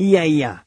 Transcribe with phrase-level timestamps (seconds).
[0.00, 0.64] いやいや、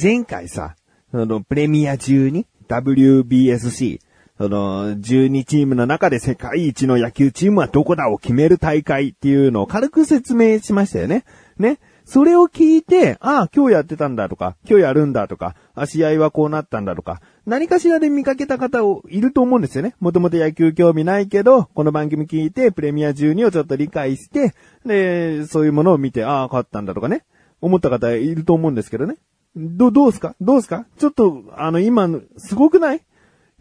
[0.00, 0.76] 前回さ、
[1.10, 3.98] その、プレミア12、WBSC、
[4.38, 11.24] その、12チームの中で世界一の野球チームはどこだを決める大会っていうのを軽く説明しましたよね。
[11.58, 11.80] ね。
[12.04, 19.96] それを聞いて、ああ、今日やってたんだとか、今日やるんだとか、あ、試合はこうなったんだとか、何かしらで見かけた方をいると思うんですよね。
[19.98, 24.54] もともと野球興味ないけど、この番組聞いて、プレミア12をちょっと理解して、
[24.86, 27.24] で、そういうものを見て、ああ、勝ったんだとかね。
[27.60, 29.16] 思った方いると思うんですけどね。
[29.56, 30.34] ど、どうすか？
[30.40, 30.86] どうすか？
[30.98, 33.02] ちょっと、あの、今、すごくない？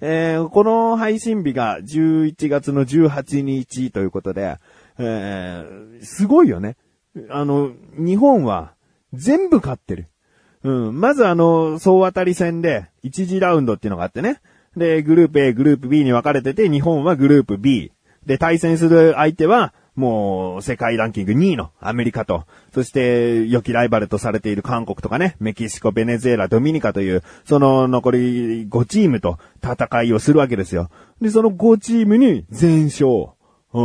[0.01, 4.57] えー、この配信日が11月の18日ということで、
[4.97, 6.77] えー、すごいよね。
[7.29, 8.73] あの、日本は
[9.13, 10.07] 全部勝ってる。
[10.63, 10.99] うん。
[10.99, 14.41] まずあの、総当たり戦で、1次ラウンドっていうのがあってね。
[14.77, 17.91] で、グループ A、グループ B に分かれてて、日本はグループ B。
[18.25, 30.89] で、対戦する相手は、もう、世界ランキング2位のアメリカと、そして、良きライバルとされている韓国とかね、メキシコ、ベネズエラ、ドミニカという、その残り5チームと戦いをするわけですよ。
[31.21, 33.29] で、その5チームに全勝。
[33.71, 33.79] う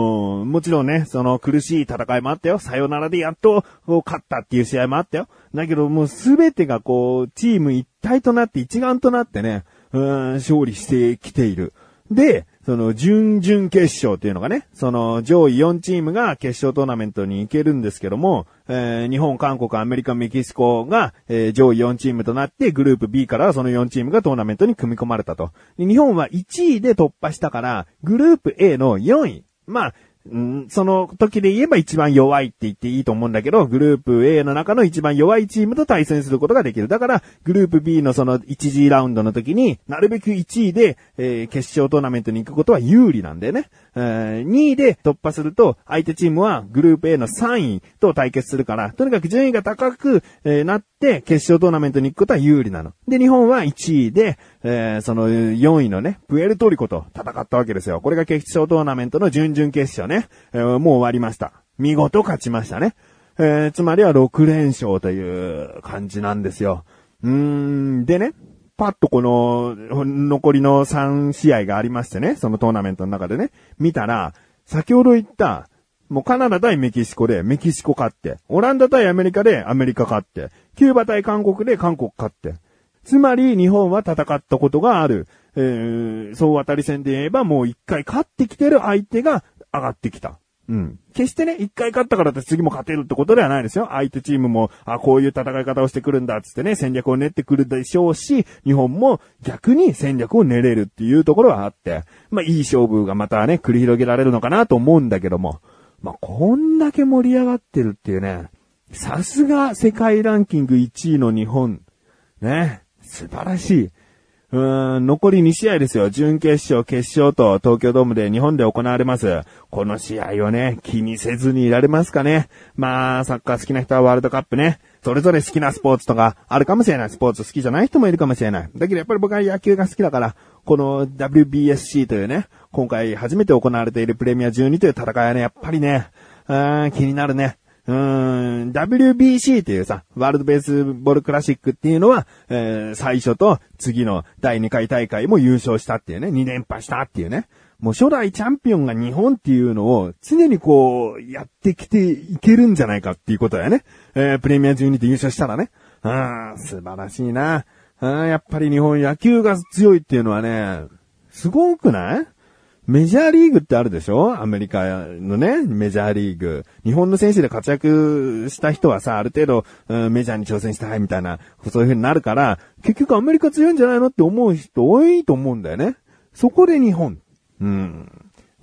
[0.45, 2.59] ん、もちろんね、その苦しい戦いもあったよ。
[2.59, 5.29] さよならでやっと勝ったっていう試合もあったよ。
[5.55, 11.75] だけどもうすべてがこう、チーム一体となって一丸となってね、うん、勝利してきている。
[12.11, 25.53] で、その、準々決勝っていうのがね、その、上位4チームが決勝トーナメントに行けるんですけども、えー、日本、韓国、アメリカ、メキシコが、えー、上位4チームとなって、グループ B からその4チームがトーナメントに組み込まれたと。
[25.79, 29.45] 日本は1位で突破したから、グループ A の4位。
[29.67, 29.95] まあ、
[30.29, 36.89] んその時で言えば一番弱いって言っていいと思うんだけど、グループ A の中の一番弱いチームと対戦することができる。
[36.89, 43.69] だから、グループ B のその1次ラウンドの時に、なるべく1位で、えー、決勝トーナメントに行くことは有利なんだよね。
[44.01, 52.93] 2位で突破すると、相手チームはグループ A の3位と対決するから、とにかく順位が高く、え、なって、決勝トーナメントに行くことは有利なの。
[53.09, 58.01] で、日本は1位で、えー、その4位のね、プエルトリコと戦ったわけですよ。
[58.01, 60.29] これが決勝トーナメントの準々決勝ね。
[60.53, 61.53] えー、もう終わりました。
[61.79, 62.95] 見事勝ちましたね。
[63.39, 66.85] えー、つまりは6連勝という感じなんですよ。
[67.23, 68.33] うーん、でね、
[68.77, 74.35] パッとこの、残りの3試合がありましてね、そのトーナメントの中でね、見たら、
[74.67, 75.69] 先ほど言った、
[76.09, 82.57] もうカナダ対メキシコでメキシコ勝って、オランダ対アメリカでアメリカ勝って、キューバ対韓国で韓国勝って、
[83.05, 85.29] つまり日本は戦ったことがある。
[85.57, 90.39] えー、総当たり戦で言えばもう一回勝ってきてる相手が上がってきた。
[90.69, 90.99] うん。
[91.13, 93.89] 決してね、一回勝ったからって次も勝てるってことではないですよ。
[93.91, 105.61] 相手チームも、あ、こういう戦い方をしてくるんだっつってね、戦略を練ってくるでしょうし、日本も逆に戦略を練れるっていうところはあって、まあいい勝負がまたね、繰り広げられるのかなと思うんだけども、
[106.01, 108.51] まあこんだけ盛り上がってるっていうね、
[108.91, 111.83] さすが世界ランキング1位の日本。
[112.41, 112.83] ね。
[113.03, 113.91] 素晴らしい。
[114.55, 116.11] うーん、残り2試合ですよ。
[116.11, 119.41] 準決勝、決勝と東京ドームで日本で行われます。
[119.69, 122.49] この試合をね、気にせずにいられますかね。
[122.77, 124.79] まあ、サッカー好きな人はワールドカップね。
[125.03, 127.11] それぞれ好きなスポーツとかあるかもしれない。
[127.11, 128.71] スポーツ好きじゃない人もいるかもしれない。
[128.77, 136.07] だけどやっぱり僕は野球が好きだから、この WBSC というね、今回初めて行われているプレミア12という戦いはね、やっぱりね、
[136.47, 136.55] う
[136.87, 137.57] ん、気になるね。
[137.87, 147.47] うーん、WBC っていうさ、ワールドベースボールクラシックっていうのは、えー、最初と次の第2回大会も優勝したっていうね、2連覇したっていうね。
[147.81, 153.85] もう初代チャンピオンが日本っていうのを常にこう、やってきていけるんじゃないかっていうことだよね。
[154.15, 155.71] えー、プレミア12で優勝したらね。
[156.03, 157.67] あ素晴らしいな。
[158.01, 160.85] あやっぱり日本野球が強いっていうのはね、
[161.31, 162.27] すごくない？
[162.87, 164.39] メジャーリーグってあるでしょ？
[164.39, 166.65] アメリカのね、メジャーリーグ。
[166.85, 171.39] 日本の選手で活躍した人はさ、ある程度、うん、メジャーに挑戦したいみたいな、
[171.71, 175.97] そういう風になるから、結局アメリカ強いんじゃないのって思う人多いと思うんだよね。
[176.35, 177.21] そこで日本。
[177.61, 178.11] うん。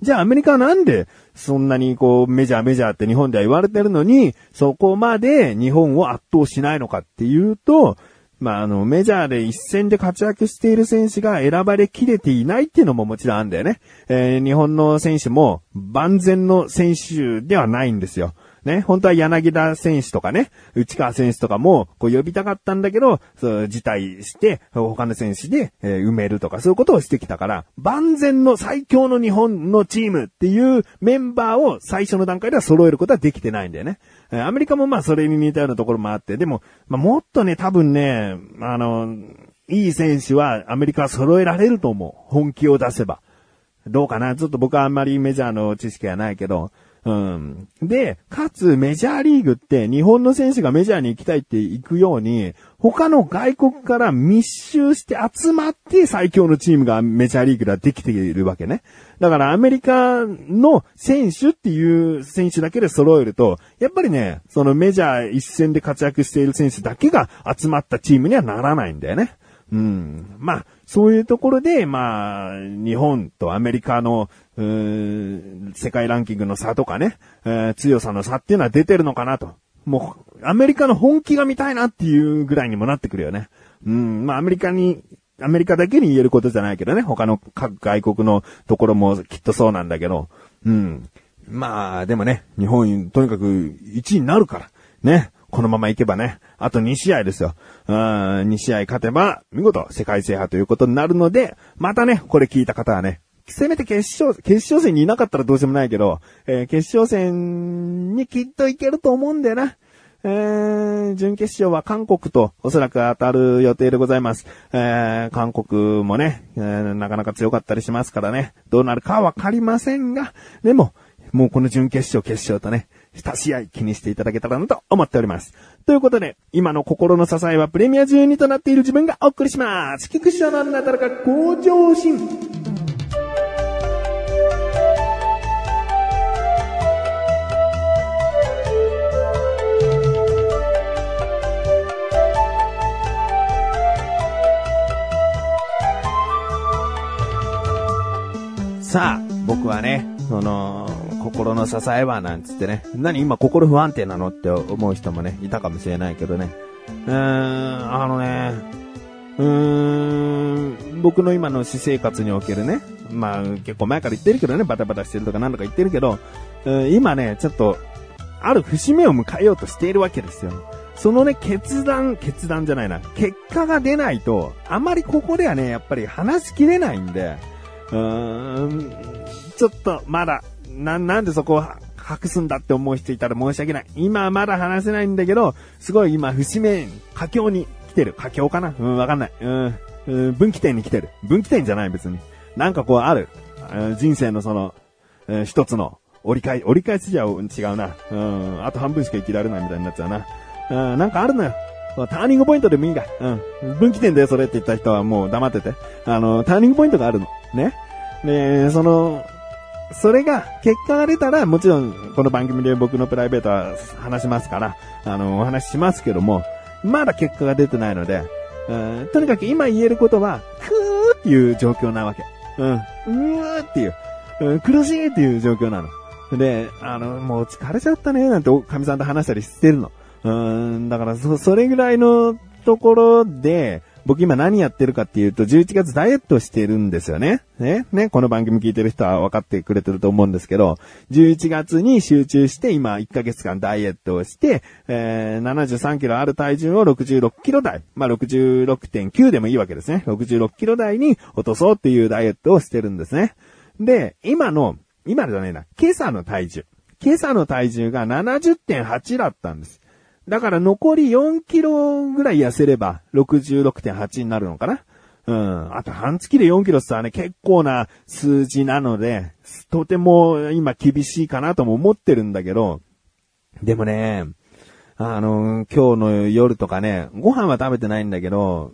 [0.02, 7.96] じゃあアメリカはなんでそんなにこうメジャーメジャーって日本では言われてるのに、そこまで日本を圧倒しないのかっていうと、
[8.42, 13.80] まあ、あの、メジャーで一戦で活躍している選手が選ばれきれていないっていうのももちろんあるんだよね。
[14.08, 18.34] えー、日本の選手も万全の選手ではないんですよ。
[18.64, 33.98] ね、本当は柳田選手とかね、内川選手とかも、こう呼びたかったんだけど、そう、辞退して、他の選手で、えー、埋めるとか、そういうことをしてきたから、万全の最強の日本のチームっていうメンバーを最初の段階では揃えることはできてないんだよね。
[34.30, 39.16] アメリカもまあそれに似たようなところもあって、でも、まあもっとね、多分ね、あの、
[39.68, 42.12] いい選手はアメリカは揃えられると思う。
[42.32, 43.20] 本気を出せば。
[43.86, 44.36] どうかな？
[44.36, 46.70] ちょっと僕はあんまりメジャーの知識はないけど、
[47.04, 47.68] うん。
[47.82, 58.82] で、かつメジャーリーグって日本の選手がメジャーに行きたいって行くように、他の外国から密集して集まって最強のチームがメジャーリーグではできているわけね。
[59.18, 69.34] だからアメリカの選手っていう選手だけで揃えると、やっぱりね、そのメジャー一戦で活躍している選手だけが集まったチームにはならないんだよね。
[69.72, 70.36] うん。
[70.38, 79.54] まあ、そういうところで、まあ、日本とアメリカの、うー世界ランキングの差とかね、えー強さの差っていうのは出てるのかなと。
[79.84, 83.48] もう、アメリカの本気が見たいなっていうぐらいにもなってくるよね。
[83.86, 85.02] うん、まあアメリカに、
[85.40, 90.28] アメリカだけに言えることじゃないけどね、他の各外国のところもきっとそうなんだけど、
[90.64, 91.08] うん。
[91.48, 94.70] まあ、でもね、日本、とにかく1位になるから、
[95.02, 95.30] ね。
[95.50, 97.54] このままいけばね、あと2試合ですよ。
[97.86, 97.96] うん、
[98.48, 103.20] 2試合勝てば、見事世界制覇ということになるので、またね、これ聞いた方はね、
[103.52, 109.76] せめて決勝、決勝戦にいなかったらどうしようもないけど、えー決勝戦にきっといけると思うんだよな。
[110.24, 114.46] えー、準決勝は韓国とおそらく当たる予定でございます。
[114.72, 120.32] えー、韓国もね、えーなかなか強かったりしますからね、どうなるかはわかりませんが、
[120.62, 120.92] でも、
[121.32, 125.54] もうこの準決勝、決勝とね、2試合気にしていただけたらなと思っております。
[125.86, 130.10] ということで、今の心の支えはプレミア12となっている自分がお送りします。
[130.10, 132.51] 菊池のなだらか向上心。
[148.92, 150.86] さあ、僕はね、その、
[151.22, 156.54] 心の支えはなんつってね、何今心不安定なのって思う人もね、いたかもしれないけどね。
[157.06, 158.52] うーん、あのね、
[159.38, 166.18] うーん、僕の今の私生活におけるね、まあ結構前から言ってるけどね、バタバタしてるとか何とか言ってるけど、
[166.90, 167.78] 今ね、ちょっと、
[168.42, 170.52] ある節目を迎えようとしているわけですよ。
[170.96, 173.00] そのね、決断、決断じゃないな。
[173.14, 177.38] 結果が出ないと、あまりここではね、やっぱり話しきれないんで、
[177.92, 178.92] うーん、
[179.56, 183.86] ちょっとまだ、な、なんでそこを隠すんだって思う人いたら申し訳ない。
[183.94, 188.14] 今はまだ話せないんだけど、すごい今節目、佳境に来てる。
[188.14, 188.74] 佳境かな？
[188.78, 189.32] うん、わかんない。
[189.40, 189.48] う
[190.10, 191.10] ん、分岐点に来てる。
[191.22, 192.18] 分岐点じゃない別に。
[192.56, 193.28] なんかこうある。
[193.98, 194.74] 人生のその、
[195.28, 197.94] えー一つの折り返し、折り返しじゃ違うな。
[198.10, 200.26] うん、あと半分しか生きられないみたいになっちゃうな。
[200.70, 201.52] うん、なんかあるのよ。
[201.94, 203.04] ターニングポイントでもいいんだ。
[203.20, 203.78] うん。
[203.78, 205.74] 分岐点だよ、それって言った人はもう黙ってて。
[206.06, 207.26] あの、ターニングポイントがあるの。
[207.54, 207.74] ね。
[208.24, 209.24] で、その、
[209.92, 216.42] それが、結果が出たら、もちろん、この番組で僕のプライベートは話しますから、あの、お話ししますけども、
[216.82, 218.22] まだ結果が出てないので、
[218.68, 222.22] うんとにかく今言えることは、くーっていう状況なわけ。
[222.58, 222.72] うん。
[222.74, 223.94] うーっていう、
[224.40, 225.88] うん、苦しいっていう状況なの。
[226.38, 229.90] で、あの、もう疲れちゃったね、なんて、神さんと話したりしてるの。
[230.24, 237.42] うん、だから、そ、それぐらいのところで、僕今何やってるかっていうと、11月ダイエットしてるんですよね。
[237.58, 240.76] ね、ね、この番組聞いてる人は分かってくれてると思うんですけど、
[241.12, 250.02] 11月に集中して今1ヶ月間ダイエットをして、えー、73キロある体重を66キロ台、まあ、66.9でもいいわけですね。
[250.06, 253.34] 66キロ台に落とそうっていうダイエットをしてるんですね。
[253.78, 256.64] で、今の、今じゃないな、今朝の体重。
[257.04, 259.81] 今朝の体重が70.8だったんです。
[260.32, 264.80] だから残り4キロぐらい痩せれば66.8になるのかな？
[265.26, 265.76] うん。
[265.76, 269.32] あと半月で4キロってさね、結構な数字なので、
[269.70, 272.80] とても今厳しいかなとも思ってるんだけど、
[273.62, 274.24] でもね、
[274.96, 278.72] あの、今日の夜とかね、ご飯は食べてないんだけど、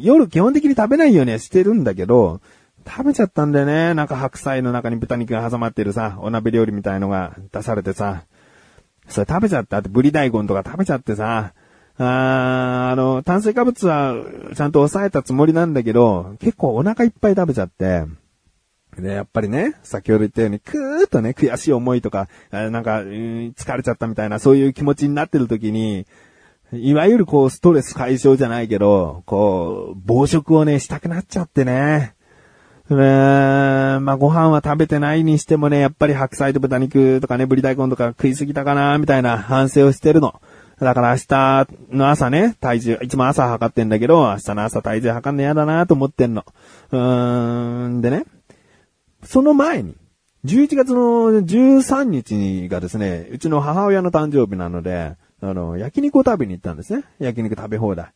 [0.00, 2.40] 夜基本的に食べないようにはしてるんだけど、
[2.86, 3.94] 食べちゃったんだよね。
[3.94, 8.22] なんか白菜の中に豚肉が挟まってるさ、お鍋料理みたいのが出されてさ、
[9.08, 9.78] それ食べちゃった。
[9.78, 11.52] あとブリ大根とか食べちゃってさ、
[11.98, 14.14] あーあの、炭水化物は
[14.54, 18.04] ちゃんと抑えたつもりなんだけど、結構お腹いっぱい食べちゃって、
[18.98, 26.06] で、やっぱりね、先ほど言ったように、くーっとね、悔しい思いとか、なんか、疲れちゃったみたいな、そういう気持ちになってる時に、
[26.72, 32.14] いわゆるこう、ストレス解消じゃないけど、こう、暴食をね、したくなっちゃってね。
[32.94, 40.40] うーんまあ、ご飯は食べてないにしてもね、やっぱり白菜と豚肉とかね、ぶり大根とか食いすぎたかな、みたいな反省をしてるの。
[40.78, 46.44] だから明日の朝ね、体重、いつも朝測ってんだけど、明日の朝体重測んの嫌だなと思ってんの。
[46.90, 48.24] うーん、でね、
[49.22, 49.96] その前に、
[50.44, 57.04] 11月の13日がですね、うちの母親の誕生日なので、あの、焼肉を食べに行ったんですね。
[57.20, 58.12] 焼肉食べ放題。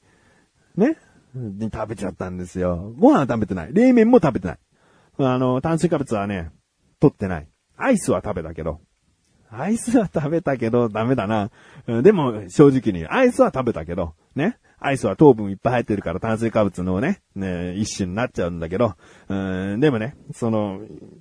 [0.76, 0.96] ね
[1.34, 2.92] 食べちゃったんですよ。
[2.98, 3.68] ご飯は食べてない。
[3.72, 4.58] 冷麺も食べてない。
[5.18, 6.50] あの、炭水化物はね、
[7.00, 7.48] 取ってない。
[7.76, 8.80] アイスは食べたけど。
[9.50, 11.50] アイスは食べたけどダメだな。
[12.02, 14.58] でも、正直に、アイスは食べたけど、ね。
[14.78, 18.94] アイスは糖分いっぱい入ってるから炭水化物のね、ね、一種になっちゃうんだけど、
[19.28, 19.34] う
[19.76, 20.80] ん、でもね、その、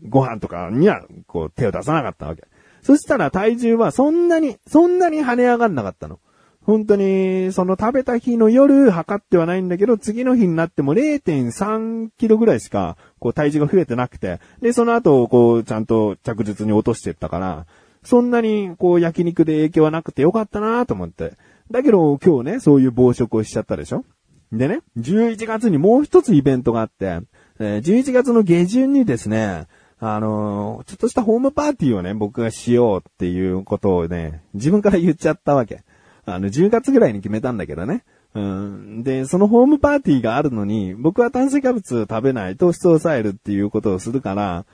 [0.10, 2.44] ご飯とかには、こう、手を出さなかったわけ。
[2.82, 6.20] そしたら体重はそんなに、そんなに跳ね上がんなかったの。
[6.66, 17.66] 本当に、その食べた日の夜測ってはないんだけど、次の日になっても0.3キロぐらいしか、こう体重が増えてなくて、で、その後、こう、ちゃんと着実に落としてったから、
[18.04, 21.34] そんなに、こう、焼肉で影響はなくてよかったなと思って。
[21.70, 24.04] だけど、今日ね、そういう暴食をしちゃったでしょ？
[24.52, 27.20] でね、11月にもう一つイベントがあって、
[27.60, 29.68] えー11月の下旬にですね、
[30.00, 35.84] あのーちょっとしたホームパーティーをね、僕がしようっていうことをね、自分から言っちゃったわけ。
[36.26, 38.04] あの、10月ぐらいに決めたんだけどね。
[38.34, 39.04] うん。
[39.04, 44.66] で、そのホームパーティーがあるのに、僕は炭水化物食べない、糖質を抑えるっていうことをするから、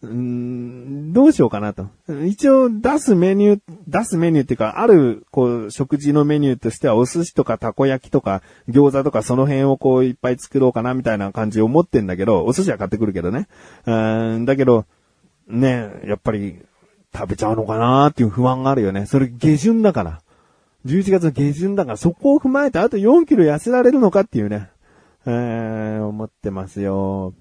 [0.00, 1.88] うーん、どうしようかなと。
[2.24, 13.48] 一応出すメニュー、出すメニューっていうか、ある、こう、食事のメニューとしては、お寿司とかたこ焼きとか、餃子とかその辺をこう、いっぱい作ろうかな、みたいな感じを思ってんだけど、お寿司は買ってくるけどね。
[13.86, 14.84] うん、だけど、
[15.48, 16.60] ね、やっぱり、
[17.12, 19.06] 食べちゃうのかなっていう不安があるよね。
[19.06, 20.20] それ下旬だから。
[20.86, 24.70] 11月の下旬だから、そこを踏まえてあと4キロ痩せられるのかっていうね。
[25.26, 27.34] えー、思ってますよ。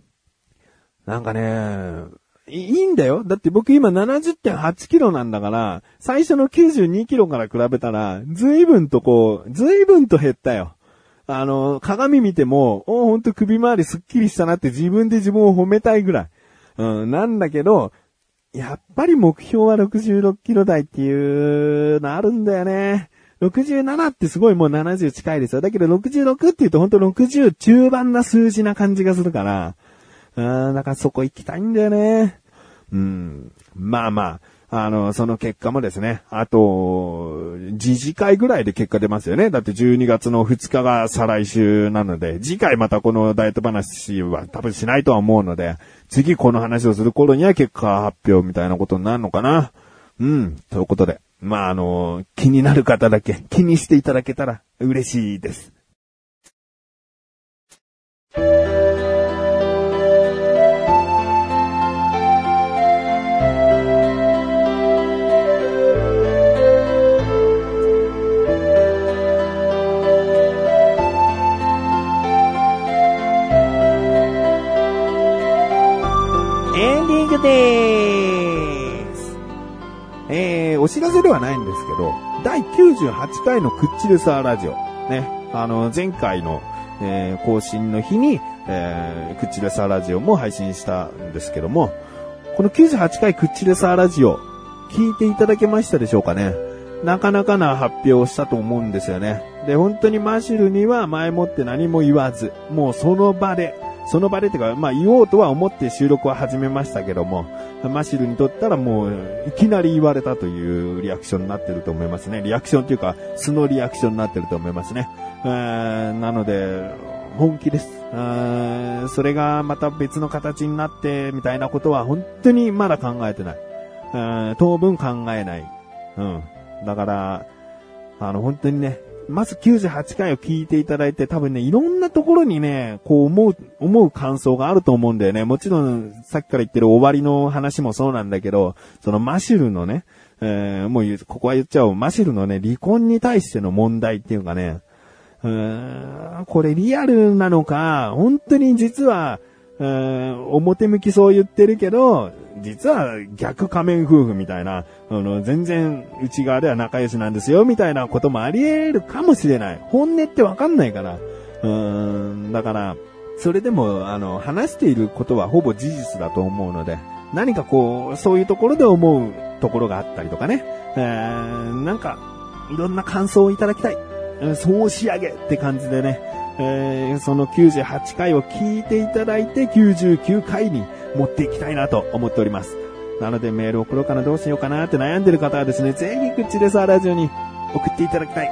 [1.06, 2.06] なんかね、
[2.50, 3.24] いいんだよ。
[3.24, 10.76] だって僕今70.8キロなんだから、最初の92キロから比べたら、随分とこう、随分と減ったよ。
[11.28, 16.30] あの、鏡見ても、おほんと首周りすっきりしたなって自分で自分を褒めたいぐらい。
[16.78, 17.92] うん、なんだけど、
[18.54, 23.10] やっぱり目標は66キロ台っていうのあるんだよね。
[23.42, 25.62] 67ってすごいもう70近いですよ。
[25.62, 29.76] だけど66って言うとほんと60中盤な数字な感じがするから、
[30.36, 32.40] うん、だからそこ行きたいんだよね。
[32.92, 33.52] うん。
[33.76, 34.40] まあま
[34.70, 39.50] あ、あの、その結果もですね、あと、次次回ぐらいで結果出ますよね。
[39.50, 45.76] だって12月の2日が再来週なので、次回またこのダイエット話は多分しないとは思うので、
[46.10, 49.72] 次この話をする頃には結果発表みたいなことになるのかな。
[50.20, 51.22] うん、ということで。
[51.40, 55.72] まあ、あの、気になる方だけ気にしていただけたら嬉しいです。
[81.08, 84.72] 知らせではないんですけど、第98回のクッチレサーラジオ。
[85.10, 86.62] ね、あの、前回の、
[87.02, 91.94] えー更新の日に、えークッチレサーラジオも配信したんですけども、
[92.58, 94.38] この98回クッチレサーラジオ、
[94.92, 96.54] 聞いていただけましたでしょうかね
[97.04, 99.44] なかなかな発表をしたと思うんですよね。
[99.66, 107.46] で、本当にマシルには前もって何も言わず、もうその場で、その場でってか、まあ言おうとは思って収録は始めましたけども、
[107.84, 109.14] マシルにとったらもう
[109.48, 112.42] いきなり言われたというリアクションになってると思いますね。
[112.42, 115.10] リアクションというか、素のリアクションになってると思いますね。
[115.44, 116.90] えーなので、
[117.38, 117.90] 本気です。
[119.14, 123.58] それがまた別の形になってみたいなことは本当にまだ考えてない。
[124.58, 125.72] 当分考えない。
[126.18, 126.44] うん。
[126.86, 127.46] だから、
[128.20, 129.00] あの、本当にね、
[129.30, 135.44] まず98回を聞いていただいて、多分ね、いろんなところにね、こう思う、思う感想があると思うんだよね。
[135.44, 140.06] もちろん、さっきから言ってる終わりの話もそうなんだけど、そのマシュルのね、
[140.40, 141.96] えーもう、ここは言っちゃおう。
[141.96, 144.80] マシュルのね、離婚に対しての問題っていうかね、
[145.44, 149.40] うーんこれリアルなのか、本当に実は、
[149.80, 159.80] うーん表向きそう言ってるけど、実は逆仮面夫婦みたいな、あの、全然内側では仲良しなんですよ、みたいなこともあり得るかもしれない。
[159.90, 161.16] 本音ってわかんないから。
[161.16, 162.96] うーん、だから、
[163.38, 166.98] それでも、あの、話していることはほぼ事実だと思うので、
[167.34, 170.64] 何かこう、そういうところで思うところがあったりとかね、
[170.96, 172.18] えーなんか、
[172.72, 173.98] いろんな感想をいただきたい。
[174.42, 176.20] うん総仕上げって感じでね、
[176.60, 180.84] えーその98回を聞いていただいて99回に
[181.16, 182.76] 持っていきたいなと思っております。
[183.22, 187.30] なのでメール送ろうかなどうしようかなって悩んでる方はですね、ぜひ口でさラジオに
[187.74, 188.50] 送っていただきたい。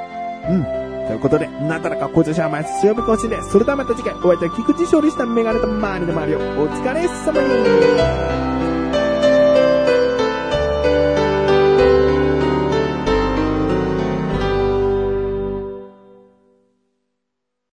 [0.50, 0.64] うん。
[1.08, 3.40] ということで、なだらか向上者は毎日曜日更新で。
[3.44, 8.75] それではまた次回、お会いいたい菊池勝利したメガネと周りの周りをお疲れ様に